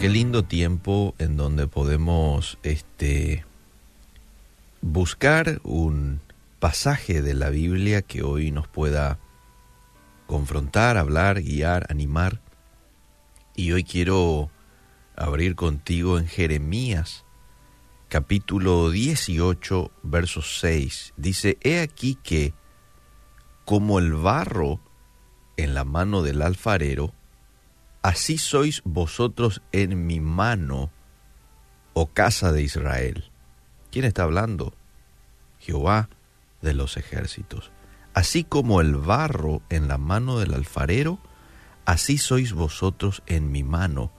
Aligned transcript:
Qué 0.00 0.10
lindo 0.10 0.44
tiempo 0.44 1.14
en 1.18 1.38
donde 1.38 1.66
podemos 1.66 2.58
este, 2.62 3.44
buscar 4.82 5.60
un 5.64 6.20
pasaje 6.58 7.22
de 7.22 7.32
la 7.32 7.48
Biblia 7.48 8.02
que 8.02 8.22
hoy 8.22 8.50
nos 8.50 8.68
pueda 8.68 9.18
confrontar, 10.26 10.98
hablar, 10.98 11.40
guiar, 11.40 11.86
animar. 11.88 12.40
Y 13.56 13.72
hoy 13.72 13.82
quiero 13.82 14.50
abrir 15.16 15.54
contigo 15.54 16.18
en 16.18 16.26
Jeremías, 16.26 17.24
capítulo 18.08 18.90
18, 18.90 19.90
verso 20.02 20.42
6. 20.42 21.14
Dice, 21.16 21.56
He 21.62 21.80
aquí 21.80 22.18
que, 22.22 22.52
como 23.64 23.98
el 23.98 24.12
barro 24.12 24.80
en 25.56 25.72
la 25.72 25.84
mano 25.84 26.22
del 26.22 26.42
alfarero, 26.42 27.14
así 28.04 28.36
sois 28.36 28.82
vosotros 28.84 29.62
en 29.72 30.06
mi 30.06 30.20
mano, 30.20 30.90
oh 31.94 32.08
casa 32.08 32.52
de 32.52 32.62
Israel. 32.62 33.30
¿Quién 33.90 34.04
está 34.04 34.24
hablando? 34.24 34.74
Jehová 35.58 36.10
de 36.60 36.74
los 36.74 36.98
ejércitos. 36.98 37.72
Así 38.12 38.44
como 38.44 38.82
el 38.82 38.94
barro 38.94 39.62
en 39.70 39.88
la 39.88 39.96
mano 39.96 40.38
del 40.38 40.52
alfarero, 40.52 41.18
así 41.86 42.18
sois 42.18 42.52
vosotros 42.52 43.22
en 43.24 43.50
mi 43.50 43.62
mano, 43.62 44.12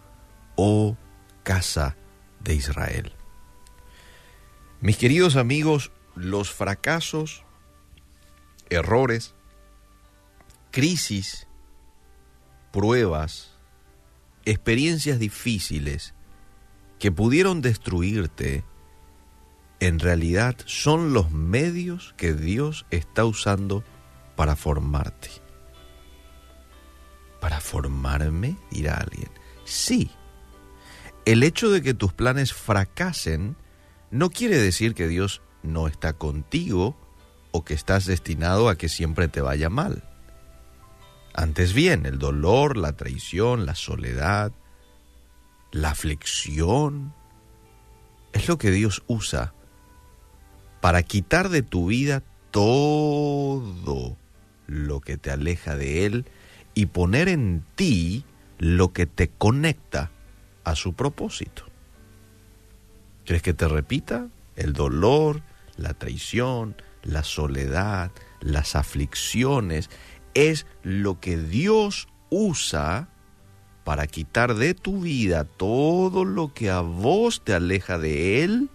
oh 0.55 0.97
casa 1.43 1.95
de 2.39 2.55
Israel. 2.55 3.13
Mis 4.81 4.97
queridos 4.97 5.35
amigos, 5.35 5.91
los 6.15 6.51
fracasos, 6.51 7.43
errores, 8.71 9.35
crisis, 10.71 11.47
pruebas, 12.71 13.54
experiencias 14.45 15.19
difíciles 15.19 16.13
que 16.99 17.11
pudieron 17.11 17.61
destruirte, 17.61 18.63
en 19.79 19.99
realidad 19.99 20.55
son 20.65 21.13
los 21.13 21.31
medios 21.31 22.13
que 22.17 22.33
Dios 22.33 22.85
está 22.91 23.25
usando 23.25 23.83
para 24.35 24.55
formarte. 24.55 25.29
¿Para 27.41 27.59
formarme? 27.59 28.57
dirá 28.71 28.95
alguien. 28.95 29.29
Sí. 29.65 30.09
El 31.25 31.43
hecho 31.43 31.69
de 31.69 31.81
que 31.81 31.93
tus 31.93 32.13
planes 32.13 32.53
fracasen 32.53 33.57
no 34.11 34.29
quiere 34.29 34.57
decir 34.57 34.93
que 34.93 35.07
Dios 35.07 35.41
no 35.63 35.87
está 35.87 36.13
contigo 36.13 36.97
o 37.51 37.65
que 37.65 37.73
estás 37.73 38.05
destinado 38.05 38.69
a 38.69 38.77
que 38.77 38.89
siempre 38.89 39.27
te 39.27 39.41
vaya 39.41 39.69
mal. 39.69 40.03
Antes 41.37 41.73
bien, 41.73 42.05
el 42.05 42.17
dolor, 42.17 42.77
la 42.77 42.93
traición, 42.93 43.65
la 43.65 43.75
soledad, 43.75 44.53
la 45.71 45.89
aflicción, 45.89 47.13
es 48.31 48.47
lo 48.47 48.57
que 48.57 48.71
Dios 48.71 49.03
usa 49.07 49.53
para 50.79 51.03
quitar 51.03 51.49
de 51.49 51.61
tu 51.61 51.87
vida 51.87 52.23
todo 52.51 54.15
lo 54.67 55.01
que 55.01 55.17
te 55.17 55.29
aleja 55.29 55.75
de 55.75 56.05
Él 56.05 56.25
y 56.73 56.85
poner 56.85 57.27
en 57.27 57.65
ti 57.75 58.23
lo 58.57 58.93
que 58.93 59.05
te 59.05 59.27
conecta 59.27 60.11
a 60.63 60.75
su 60.75 60.93
propósito. 60.93 61.65
¿Quieres 63.25 63.41
que 63.41 63.53
te 63.53 63.67
repita? 63.67 64.29
El 64.55 64.71
dolor, 64.71 65.41
la 65.75 65.95
traición, 65.95 66.77
la 67.03 67.23
soledad, 67.23 68.11
las 68.39 68.75
aflicciones, 68.75 69.89
es 70.35 70.67
lo 70.83 71.19
que 71.19 71.37
Dios 71.37 72.07
usa 72.29 73.09
para 73.83 74.05
quitar 74.07 74.55
de 74.55 74.73
tu 74.73 75.01
vida 75.01 75.45
todo 75.45 76.25
lo 76.25 76.53
que 76.53 76.69
a 76.69 76.81
vos 76.81 77.43
te 77.43 77.53
aleja 77.53 77.97
de 77.97 78.43
Él 78.43 78.69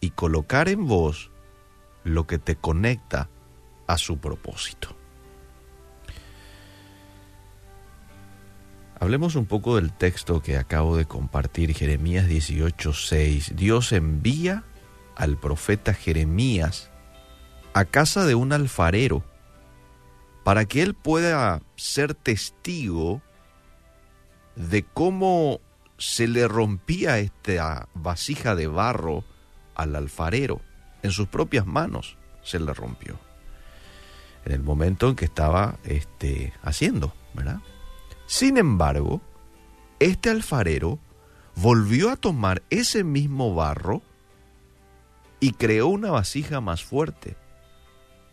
y 0.00 0.10
colocar 0.10 0.68
en 0.68 0.86
vos 0.86 1.30
lo 2.02 2.26
que 2.26 2.38
te 2.38 2.56
conecta 2.56 3.28
a 3.86 3.98
su 3.98 4.18
propósito. 4.18 4.96
Hablemos 9.00 9.34
un 9.34 9.46
poco 9.46 9.76
del 9.76 9.92
texto 9.92 10.40
que 10.40 10.56
acabo 10.56 10.96
de 10.96 11.04
compartir, 11.04 11.74
Jeremías 11.74 12.26
18:6. 12.26 13.54
Dios 13.54 13.92
envía 13.92 14.64
al 15.16 15.36
profeta 15.36 15.92
Jeremías 15.92 16.90
a 17.74 17.84
casa 17.84 18.24
de 18.24 18.34
un 18.34 18.52
alfarero 18.52 19.24
para 20.44 20.66
que 20.66 20.82
él 20.82 20.94
pueda 20.94 21.62
ser 21.74 22.14
testigo 22.14 23.22
de 24.54 24.84
cómo 24.84 25.60
se 25.98 26.28
le 26.28 26.46
rompía 26.46 27.18
esta 27.18 27.88
vasija 27.94 28.54
de 28.54 28.66
barro 28.66 29.24
al 29.74 29.96
alfarero. 29.96 30.60
En 31.02 31.10
sus 31.10 31.28
propias 31.28 31.66
manos 31.66 32.16
se 32.42 32.60
le 32.60 32.72
rompió. 32.74 33.18
En 34.44 34.52
el 34.52 34.62
momento 34.62 35.08
en 35.08 35.16
que 35.16 35.24
estaba 35.24 35.78
este, 35.84 36.52
haciendo, 36.62 37.14
¿verdad? 37.32 37.60
Sin 38.26 38.58
embargo, 38.58 39.22
este 39.98 40.28
alfarero 40.28 40.98
volvió 41.56 42.10
a 42.10 42.16
tomar 42.16 42.62
ese 42.68 43.02
mismo 43.02 43.54
barro 43.54 44.02
y 45.40 45.52
creó 45.52 45.86
una 45.86 46.10
vasija 46.10 46.60
más 46.60 46.84
fuerte, 46.84 47.36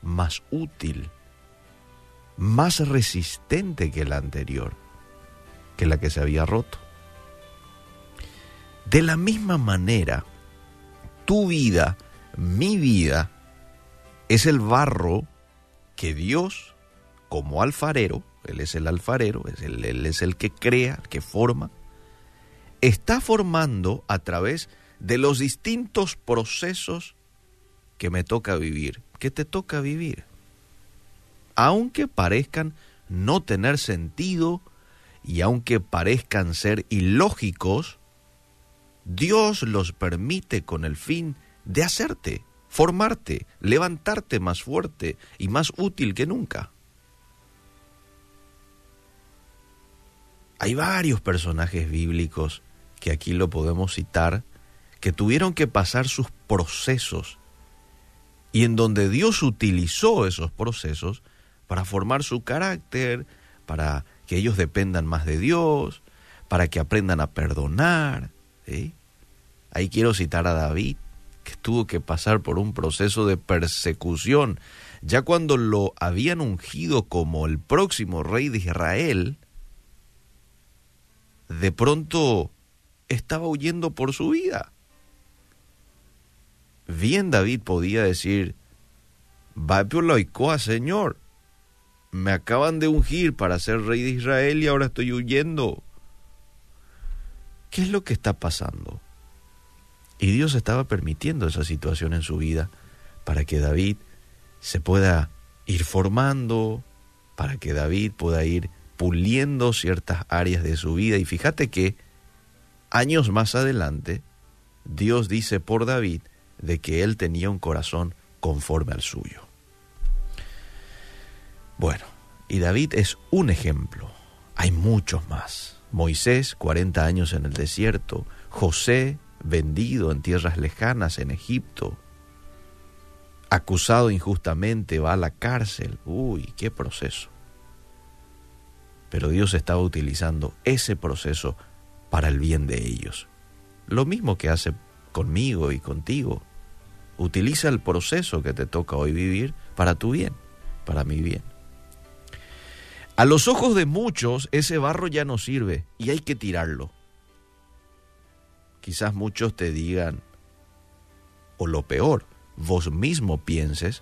más 0.02 0.44
útil, 0.52 1.10
más 2.38 2.88
resistente 2.88 3.92
que 3.92 4.06
la 4.06 4.18
anterior, 4.18 4.74
que 5.78 5.86
la 5.86 6.00
que 6.00 6.10
se 6.10 6.22
había 6.22 6.46
roto. 6.46 6.78
De 8.86 9.02
la 9.02 9.18
misma 9.18 9.58
manera, 9.58 10.26
tu 11.26 11.48
vida, 11.48 11.98
mi 12.36 12.78
vida, 12.78 13.32
es 14.28 14.46
el 14.46 14.60
barro 14.60 15.28
que 15.96 16.14
Dios, 16.14 16.76
como 17.30 17.62
alfarero, 17.62 18.24
Él 18.46 18.60
es 18.60 18.76
el 18.76 18.88
alfarero, 18.88 19.44
Él 19.62 20.06
es 20.06 20.22
el 20.22 20.36
que 20.36 20.50
crea, 20.50 21.02
que 21.10 21.22
forma, 21.22 21.70
está 22.82 23.22
formando 23.22 24.04
a 24.08 24.20
través 24.20 24.70
de 25.00 25.18
los 25.18 25.40
distintos 25.40 26.16
procesos 26.16 27.16
que 27.98 28.10
me 28.10 28.24
toca 28.24 28.56
vivir, 28.56 29.04
que 29.20 29.30
te 29.30 29.46
toca 29.46 29.80
vivir 29.80 30.31
aunque 31.66 32.08
parezcan 32.08 32.74
no 33.08 33.44
tener 33.44 33.78
sentido 33.78 34.62
y 35.24 35.42
aunque 35.42 35.80
parezcan 35.80 36.56
ser 36.56 36.86
ilógicos, 36.90 38.00
Dios 39.06 39.62
los 39.64 39.92
permite 39.94 40.64
con 40.64 40.86
el 40.86 40.96
fin 40.96 41.36
de 41.66 41.84
hacerte, 41.84 42.44
formarte, 42.68 43.46
levantarte 43.60 44.40
más 44.40 44.64
fuerte 44.64 45.18
y 45.38 45.50
más 45.50 45.72
útil 45.78 46.16
que 46.16 46.26
nunca. 46.26 46.72
Hay 50.58 50.74
varios 50.74 51.22
personajes 51.22 51.90
bíblicos 51.90 52.64
que 53.00 53.12
aquí 53.12 53.34
lo 53.34 53.50
podemos 53.50 53.94
citar, 53.94 54.44
que 55.00 55.12
tuvieron 55.12 55.54
que 55.54 55.68
pasar 55.68 56.08
sus 56.08 56.28
procesos 56.48 57.40
y 58.52 58.64
en 58.66 58.76
donde 58.76 59.10
Dios 59.10 59.44
utilizó 59.44 60.28
esos 60.28 60.52
procesos 60.52 61.24
para 61.72 61.86
formar 61.86 62.22
su 62.22 62.44
carácter, 62.44 63.26
para 63.66 64.04
que 64.28 64.36
ellos 64.36 64.58
dependan 64.58 65.06
más 65.06 65.26
de 65.26 65.38
Dios, 65.38 66.04
para 66.50 66.68
que 66.68 66.82
aprendan 66.82 67.22
a 67.22 67.32
perdonar. 67.32 68.32
Ahí 69.72 69.88
quiero 69.88 70.14
citar 70.14 70.48
a 70.48 70.54
David, 70.54 70.98
que 71.46 71.56
tuvo 71.56 71.88
que 71.88 72.02
pasar 72.02 72.42
por 72.42 72.60
un 72.60 72.74
proceso 72.74 73.26
de 73.26 73.38
persecución. 73.38 74.60
Ya 75.02 75.22
cuando 75.22 75.56
lo 75.56 75.94
habían 75.98 76.42
ungido 76.42 77.04
como 77.04 77.46
el 77.46 77.58
próximo 77.58 78.22
rey 78.22 78.50
de 78.50 78.58
Israel, 78.58 79.38
de 81.48 81.72
pronto 81.72 82.52
estaba 83.08 83.48
huyendo 83.48 83.92
por 83.92 84.12
su 84.12 84.32
vida. 84.32 84.74
Bien 86.86 87.32
David 87.32 87.62
podía 87.62 88.04
decir, 88.04 88.56
va 89.56 89.88
la 89.90 90.60
Señor, 90.60 91.21
me 92.12 92.32
acaban 92.32 92.80
de 92.80 92.88
ungir 92.88 93.36
para 93.36 93.58
ser 93.60 93.82
rey 93.82 94.02
de 94.02 94.10
Israel 94.10 94.62
y 94.62 94.68
ahora 94.68 94.88
estoy 94.88 95.14
huyendo. 95.14 95.82
¿Qué 97.70 97.82
es 97.82 97.90
lo 97.90 98.04
que 98.04 98.14
está 98.14 98.34
pasando? 98.34 99.00
Y 100.20 100.32
Dios 100.32 100.54
estaba 100.54 100.84
permitiendo 100.84 101.48
esa 101.48 101.64
situación 101.64 102.14
en 102.14 102.22
su 102.22 102.38
vida 102.38 102.70
para 103.24 103.46
que 103.46 103.60
David 103.60 103.98
se 104.60 104.82
pueda 104.82 105.32
ir 105.66 105.86
formando, 105.86 106.84
para 107.36 107.58
que 107.58 107.74
David 107.74 108.12
pueda 108.12 108.44
ir 108.44 108.70
puliendo 108.98 109.74
ciertas 109.74 110.26
áreas 110.28 110.64
de 110.64 110.76
su 110.78 110.94
vida. 110.94 111.18
Y 111.18 111.26
fíjate 111.26 111.70
que 111.70 111.96
años 112.92 113.32
más 113.32 113.56
adelante, 113.56 114.22
Dios 114.86 115.30
dice 115.30 115.60
por 115.60 115.86
David 115.86 116.22
de 116.60 116.80
que 116.80 117.04
él 117.04 117.18
tenía 117.18 117.50
un 117.50 117.58
corazón 117.58 118.14
conforme 118.40 118.94
al 118.94 119.02
suyo. 119.02 119.51
Bueno, 121.82 122.06
y 122.48 122.60
David 122.60 122.94
es 122.94 123.18
un 123.32 123.50
ejemplo. 123.50 124.08
hay 124.56 124.70
muchos 124.70 125.28
más. 125.30 125.82
Moisés, 125.92 126.54
40 126.54 127.04
años 127.04 127.34
en 127.34 127.46
el 127.46 127.54
desierto, 127.54 128.28
José, 128.50 129.18
vendido 129.44 130.12
en 130.12 130.22
tierras 130.22 130.58
lejanas 130.58 131.18
en 131.18 131.32
Egipto, 131.32 131.98
acusado 133.50 134.12
injustamente, 134.12 135.00
va 135.00 135.14
a 135.14 135.18
la 135.18 135.32
cárcel. 135.32 135.98
Uy, 136.06 136.54
qué 136.56 136.70
proceso. 136.70 137.30
Pero 139.10 139.30
Dios 139.30 139.56
estaba 139.56 139.82
utilizando 139.82 140.54
ese 140.64 140.96
proceso 140.96 141.58
para 142.12 142.28
el 142.28 142.38
bien 142.38 142.68
de 142.68 142.78
ellos. 142.78 143.28
Lo 143.88 144.06
mismo 144.06 144.38
que 144.38 144.50
hace 144.50 144.76
conmigo 145.12 145.72
y 145.72 145.80
contigo. 145.80 146.44
Utiliza 147.18 147.70
el 147.70 147.80
proceso 147.80 148.44
que 148.44 148.54
te 148.54 148.68
toca 148.68 148.98
hoy 148.98 149.14
vivir 149.14 149.56
para 149.76 149.96
tu 149.96 150.12
bien, 150.12 150.36
para 150.86 151.04
mi 151.04 151.22
bien. 151.22 151.51
A 153.22 153.26
los 153.26 153.48
ojos 153.48 153.76
de 153.76 153.86
muchos 153.86 154.50
ese 154.52 154.80
barro 154.80 155.06
ya 155.06 155.26
no 155.26 155.38
sirve 155.38 155.86
y 156.00 156.10
hay 156.10 156.22
que 156.22 156.34
tirarlo. 156.34 156.90
Quizás 158.80 159.14
muchos 159.14 159.56
te 159.56 159.72
digan, 159.72 160.24
o 161.58 161.68
lo 161.68 161.84
peor, 161.84 162.26
vos 162.58 162.92
mismo 162.92 163.38
pienses, 163.38 164.02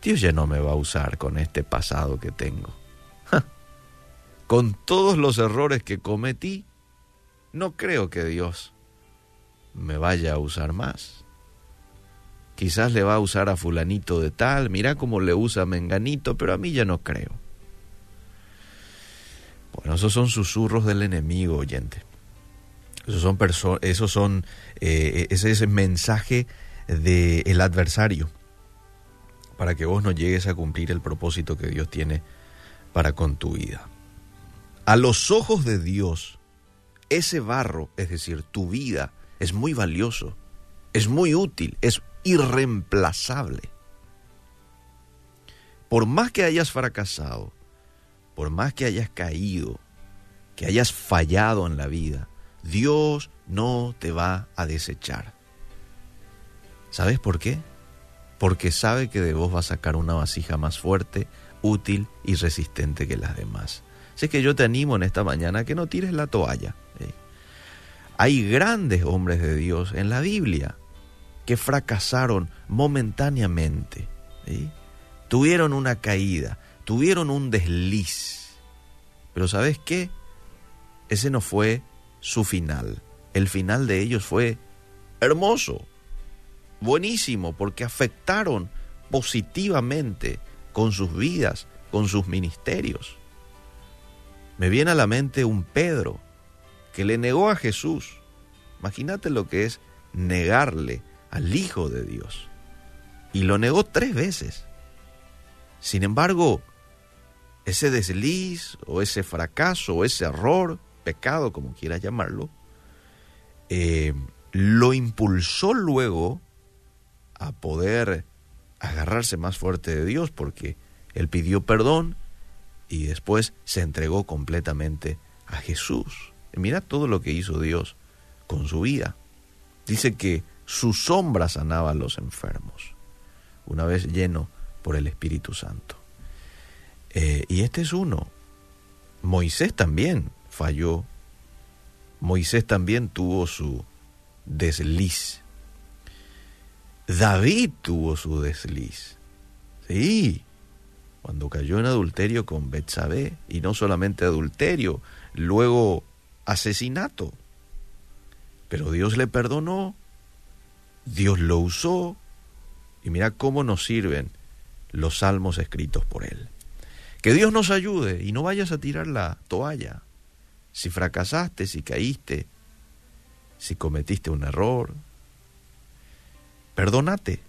Dios 0.00 0.20
ya 0.20 0.30
no 0.30 0.46
me 0.46 0.60
va 0.60 0.70
a 0.70 0.76
usar 0.76 1.18
con 1.18 1.38
este 1.38 1.64
pasado 1.64 2.20
que 2.20 2.30
tengo. 2.30 2.72
con 4.46 4.74
todos 4.84 5.18
los 5.18 5.38
errores 5.38 5.82
que 5.82 5.98
cometí, 5.98 6.64
no 7.52 7.72
creo 7.72 8.10
que 8.10 8.24
Dios 8.24 8.72
me 9.74 9.96
vaya 9.96 10.34
a 10.34 10.38
usar 10.38 10.72
más. 10.72 11.24
Quizás 12.54 12.92
le 12.92 13.02
va 13.02 13.16
a 13.16 13.18
usar 13.18 13.48
a 13.48 13.56
fulanito 13.56 14.20
de 14.20 14.30
tal, 14.30 14.70
mira 14.70 14.94
cómo 14.94 15.18
le 15.18 15.34
usa 15.34 15.66
menganito, 15.66 16.36
pero 16.36 16.52
a 16.52 16.58
mí 16.58 16.70
ya 16.70 16.84
no 16.84 16.98
creo. 16.98 17.41
Bueno, 19.74 19.94
esos 19.94 20.12
son 20.12 20.28
susurros 20.28 20.84
del 20.84 21.02
enemigo, 21.02 21.56
oyente. 21.56 22.02
Esos 23.06 23.22
son, 23.22 23.78
esos 23.82 24.12
son 24.12 24.46
eh, 24.80 25.26
ese 25.30 25.50
es 25.50 25.60
el 25.60 25.68
mensaje 25.68 26.46
del 26.86 27.60
adversario 27.60 28.30
para 29.56 29.74
que 29.74 29.86
vos 29.86 30.02
no 30.02 30.10
llegues 30.10 30.46
a 30.46 30.54
cumplir 30.54 30.90
el 30.90 31.00
propósito 31.00 31.56
que 31.56 31.68
Dios 31.68 31.88
tiene 31.88 32.22
para 32.92 33.12
con 33.12 33.36
tu 33.36 33.52
vida. 33.52 33.88
A 34.84 34.96
los 34.96 35.30
ojos 35.30 35.64
de 35.64 35.78
Dios, 35.78 36.38
ese 37.08 37.40
barro, 37.40 37.88
es 37.96 38.08
decir, 38.08 38.42
tu 38.42 38.68
vida, 38.68 39.12
es 39.38 39.52
muy 39.52 39.72
valioso, 39.72 40.36
es 40.92 41.08
muy 41.08 41.34
útil, 41.34 41.78
es 41.80 42.02
irreemplazable. 42.24 43.62
Por 45.88 46.06
más 46.06 46.32
que 46.32 46.44
hayas 46.44 46.72
fracasado, 46.72 47.52
por 48.34 48.50
más 48.50 48.74
que 48.74 48.84
hayas 48.84 49.08
caído, 49.10 49.78
que 50.56 50.66
hayas 50.66 50.92
fallado 50.92 51.66
en 51.66 51.76
la 51.76 51.86
vida, 51.86 52.28
Dios 52.62 53.30
no 53.46 53.94
te 53.98 54.12
va 54.12 54.48
a 54.56 54.66
desechar. 54.66 55.34
¿Sabes 56.90 57.18
por 57.18 57.38
qué? 57.38 57.58
Porque 58.38 58.70
sabe 58.70 59.08
que 59.08 59.20
de 59.20 59.34
vos 59.34 59.54
va 59.54 59.60
a 59.60 59.62
sacar 59.62 59.96
una 59.96 60.14
vasija 60.14 60.56
más 60.56 60.78
fuerte, 60.78 61.26
útil 61.62 62.06
y 62.24 62.34
resistente 62.34 63.08
que 63.08 63.16
las 63.16 63.36
demás. 63.36 63.82
Así 64.14 64.28
que 64.28 64.42
yo 64.42 64.54
te 64.54 64.64
animo 64.64 64.96
en 64.96 65.02
esta 65.02 65.24
mañana 65.24 65.60
a 65.60 65.64
que 65.64 65.74
no 65.74 65.86
tires 65.86 66.12
la 66.12 66.26
toalla. 66.26 66.74
Hay 68.18 68.48
grandes 68.48 69.04
hombres 69.04 69.40
de 69.40 69.56
Dios 69.56 69.92
en 69.94 70.08
la 70.08 70.20
Biblia 70.20 70.76
que 71.46 71.56
fracasaron 71.56 72.50
momentáneamente. 72.68 74.06
Tuvieron 75.28 75.72
una 75.72 75.96
caída, 75.96 76.58
tuvieron 76.84 77.30
un 77.30 77.50
desliz. 77.50 78.56
Pero 79.34 79.48
¿sabes 79.48 79.78
qué? 79.78 80.10
Ese 81.08 81.30
no 81.30 81.40
fue 81.40 81.82
su 82.20 82.44
final. 82.44 83.02
El 83.34 83.48
final 83.48 83.86
de 83.86 84.00
ellos 84.00 84.24
fue 84.24 84.58
hermoso, 85.20 85.86
buenísimo, 86.80 87.52
porque 87.54 87.84
afectaron 87.84 88.70
positivamente 89.10 90.38
con 90.72 90.92
sus 90.92 91.14
vidas, 91.14 91.66
con 91.90 92.08
sus 92.08 92.26
ministerios. 92.26 93.16
Me 94.58 94.68
viene 94.68 94.90
a 94.90 94.94
la 94.94 95.06
mente 95.06 95.44
un 95.44 95.64
Pedro 95.64 96.20
que 96.92 97.04
le 97.04 97.18
negó 97.18 97.50
a 97.50 97.56
Jesús. 97.56 98.20
Imagínate 98.80 99.30
lo 99.30 99.48
que 99.48 99.64
es 99.64 99.80
negarle 100.12 101.02
al 101.30 101.54
Hijo 101.54 101.88
de 101.88 102.04
Dios. 102.04 102.48
Y 103.32 103.42
lo 103.42 103.58
negó 103.58 103.84
tres 103.84 104.14
veces. 104.14 104.66
Sin 105.80 106.02
embargo, 106.02 106.62
ese 107.64 107.90
desliz 107.90 108.78
o 108.86 109.02
ese 109.02 109.22
fracaso 109.22 109.94
o 109.94 110.04
ese 110.04 110.24
error, 110.24 110.78
pecado 111.04 111.52
como 111.52 111.74
quieras 111.74 112.00
llamarlo, 112.00 112.50
eh, 113.68 114.14
lo 114.52 114.92
impulsó 114.92 115.72
luego 115.72 116.40
a 117.34 117.52
poder 117.52 118.24
agarrarse 118.78 119.36
más 119.36 119.58
fuerte 119.58 119.94
de 119.94 120.04
Dios 120.04 120.30
porque 120.30 120.76
él 121.14 121.28
pidió 121.28 121.64
perdón 121.64 122.16
y 122.88 123.04
después 123.04 123.54
se 123.64 123.80
entregó 123.80 124.24
completamente 124.24 125.18
a 125.46 125.56
Jesús. 125.56 126.32
Mira 126.54 126.80
todo 126.80 127.06
lo 127.06 127.20
que 127.20 127.32
hizo 127.32 127.58
Dios 127.58 127.96
con 128.46 128.66
su 128.66 128.82
vida. 128.82 129.16
Dice 129.86 130.14
que 130.14 130.42
su 130.66 130.92
sombra 130.92 131.48
sanaba 131.48 131.90
a 131.90 131.94
los 131.94 132.18
enfermos, 132.18 132.94
una 133.66 133.84
vez 133.84 134.06
lleno 134.12 134.48
por 134.82 134.96
el 134.96 135.06
Espíritu 135.06 135.54
Santo. 135.54 136.01
Eh, 137.14 137.44
y 137.48 137.62
este 137.62 137.82
es 137.82 137.92
uno. 137.92 138.28
Moisés 139.22 139.74
también 139.74 140.30
falló. 140.48 141.04
Moisés 142.20 142.66
también 142.66 143.08
tuvo 143.08 143.46
su 143.46 143.84
desliz. 144.44 145.42
David 147.06 147.70
tuvo 147.82 148.16
su 148.16 148.40
desliz. 148.40 149.18
Sí, 149.88 150.42
cuando 151.20 151.48
cayó 151.48 151.78
en 151.78 151.86
adulterio 151.86 152.46
con 152.46 152.70
Betsabé, 152.70 153.36
y 153.48 153.60
no 153.60 153.74
solamente 153.74 154.24
adulterio, 154.24 155.00
luego 155.34 156.04
asesinato. 156.44 157.32
Pero 158.68 158.90
Dios 158.90 159.16
le 159.16 159.26
perdonó, 159.26 159.94
Dios 161.04 161.38
lo 161.38 161.58
usó, 161.58 162.16
y 163.04 163.10
mira 163.10 163.32
cómo 163.32 163.64
nos 163.64 163.84
sirven 163.84 164.30
los 164.90 165.18
salmos 165.18 165.58
escritos 165.58 166.04
por 166.04 166.24
él. 166.24 166.48
Que 167.22 167.32
Dios 167.32 167.52
nos 167.52 167.70
ayude 167.70 168.22
y 168.22 168.32
no 168.32 168.42
vayas 168.42 168.72
a 168.72 168.78
tirar 168.78 169.06
la 169.06 169.38
toalla. 169.48 170.02
Si 170.72 170.90
fracasaste, 170.90 171.66
si 171.66 171.82
caíste, 171.82 172.46
si 173.58 173.76
cometiste 173.76 174.30
un 174.30 174.42
error, 174.42 174.92
perdónate, 176.74 177.40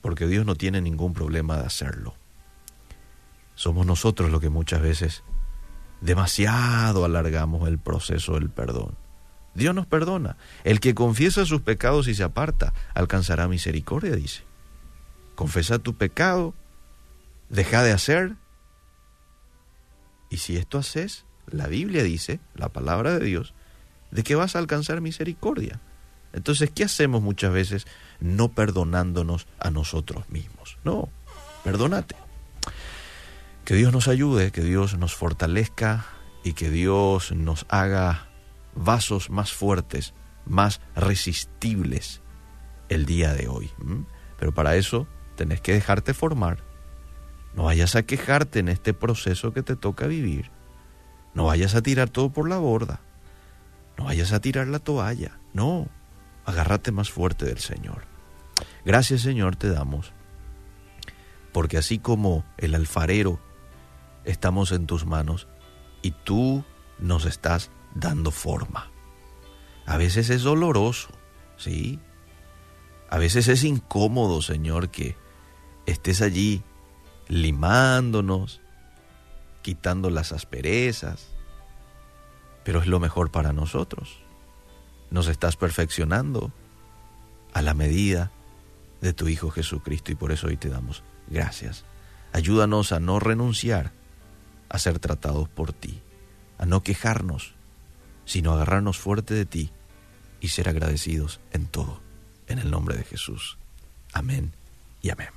porque 0.00 0.26
Dios 0.26 0.46
no 0.46 0.54
tiene 0.54 0.80
ningún 0.80 1.12
problema 1.12 1.58
de 1.58 1.66
hacerlo. 1.66 2.14
Somos 3.54 3.84
nosotros 3.84 4.30
los 4.30 4.40
que 4.40 4.48
muchas 4.48 4.80
veces 4.80 5.22
demasiado 6.00 7.04
alargamos 7.04 7.68
el 7.68 7.78
proceso 7.78 8.34
del 8.34 8.48
perdón. 8.48 8.96
Dios 9.54 9.74
nos 9.74 9.86
perdona. 9.86 10.36
El 10.64 10.80
que 10.80 10.94
confiesa 10.94 11.44
sus 11.44 11.60
pecados 11.60 12.08
y 12.08 12.14
se 12.14 12.22
aparta 12.22 12.72
alcanzará 12.94 13.48
misericordia, 13.48 14.14
dice. 14.14 14.44
Confesa 15.34 15.78
tu 15.78 15.94
pecado, 15.94 16.54
deja 17.50 17.82
de 17.82 17.92
hacer. 17.92 18.36
Y 20.30 20.38
si 20.38 20.56
esto 20.56 20.78
haces, 20.78 21.24
la 21.46 21.66
Biblia 21.66 22.02
dice, 22.02 22.40
la 22.54 22.68
palabra 22.68 23.18
de 23.18 23.24
Dios, 23.24 23.54
de 24.10 24.22
que 24.22 24.34
vas 24.34 24.56
a 24.56 24.58
alcanzar 24.58 25.00
misericordia. 25.00 25.80
Entonces, 26.32 26.70
¿qué 26.70 26.84
hacemos 26.84 27.22
muchas 27.22 27.52
veces 27.52 27.86
no 28.20 28.50
perdonándonos 28.50 29.46
a 29.58 29.70
nosotros 29.70 30.28
mismos? 30.28 30.78
No, 30.84 31.08
perdónate. 31.64 32.16
Que 33.64 33.74
Dios 33.74 33.92
nos 33.92 34.08
ayude, 34.08 34.50
que 34.50 34.62
Dios 34.62 34.96
nos 34.98 35.14
fortalezca 35.14 36.06
y 36.44 36.52
que 36.52 36.70
Dios 36.70 37.32
nos 37.32 37.66
haga 37.68 38.28
vasos 38.74 39.30
más 39.30 39.52
fuertes, 39.52 40.14
más 40.46 40.80
resistibles 40.94 42.22
el 42.88 43.04
día 43.04 43.34
de 43.34 43.48
hoy. 43.48 43.70
Pero 44.38 44.52
para 44.52 44.76
eso 44.76 45.06
tenés 45.36 45.60
que 45.60 45.72
dejarte 45.72 46.14
formar. 46.14 46.67
No 47.58 47.64
vayas 47.64 47.96
a 47.96 48.04
quejarte 48.04 48.60
en 48.60 48.68
este 48.68 48.94
proceso 48.94 49.52
que 49.52 49.64
te 49.64 49.74
toca 49.74 50.06
vivir. 50.06 50.52
No 51.34 51.46
vayas 51.46 51.74
a 51.74 51.82
tirar 51.82 52.08
todo 52.08 52.30
por 52.30 52.48
la 52.48 52.58
borda. 52.58 53.00
No 53.96 54.04
vayas 54.04 54.32
a 54.32 54.38
tirar 54.38 54.68
la 54.68 54.78
toalla. 54.78 55.40
No, 55.54 55.88
agárrate 56.44 56.92
más 56.92 57.10
fuerte 57.10 57.46
del 57.46 57.58
Señor. 57.58 58.04
Gracias 58.84 59.22
Señor 59.22 59.56
te 59.56 59.70
damos, 59.70 60.12
porque 61.52 61.78
así 61.78 61.98
como 61.98 62.44
el 62.58 62.76
alfarero 62.76 63.40
estamos 64.24 64.70
en 64.70 64.86
tus 64.86 65.04
manos 65.04 65.48
y 66.00 66.12
tú 66.12 66.64
nos 67.00 67.24
estás 67.24 67.72
dando 67.92 68.30
forma. 68.30 68.92
A 69.84 69.96
veces 69.96 70.30
es 70.30 70.44
doloroso, 70.44 71.08
¿sí? 71.56 71.98
A 73.10 73.18
veces 73.18 73.48
es 73.48 73.64
incómodo, 73.64 74.42
Señor, 74.42 74.90
que 74.90 75.16
estés 75.86 76.22
allí 76.22 76.62
limándonos, 77.28 78.60
quitando 79.62 80.10
las 80.10 80.32
asperezas, 80.32 81.28
pero 82.64 82.80
es 82.80 82.86
lo 82.86 83.00
mejor 83.00 83.30
para 83.30 83.52
nosotros. 83.52 84.18
Nos 85.10 85.28
estás 85.28 85.56
perfeccionando 85.56 86.52
a 87.52 87.62
la 87.62 87.74
medida 87.74 88.30
de 89.00 89.12
tu 89.12 89.28
Hijo 89.28 89.50
Jesucristo 89.50 90.12
y 90.12 90.16
por 90.16 90.32
eso 90.32 90.48
hoy 90.48 90.56
te 90.56 90.68
damos 90.68 91.02
gracias. 91.28 91.84
Ayúdanos 92.32 92.92
a 92.92 93.00
no 93.00 93.20
renunciar 93.20 93.92
a 94.68 94.78
ser 94.78 94.98
tratados 94.98 95.48
por 95.48 95.72
ti, 95.72 96.02
a 96.58 96.66
no 96.66 96.82
quejarnos, 96.82 97.54
sino 98.24 98.52
agarrarnos 98.52 98.98
fuerte 98.98 99.34
de 99.34 99.46
ti 99.46 99.70
y 100.40 100.48
ser 100.48 100.68
agradecidos 100.68 101.40
en 101.52 101.66
todo. 101.66 102.00
En 102.46 102.58
el 102.58 102.70
nombre 102.70 102.96
de 102.96 103.04
Jesús. 103.04 103.58
Amén 104.12 104.52
y 105.02 105.10
amén. 105.10 105.28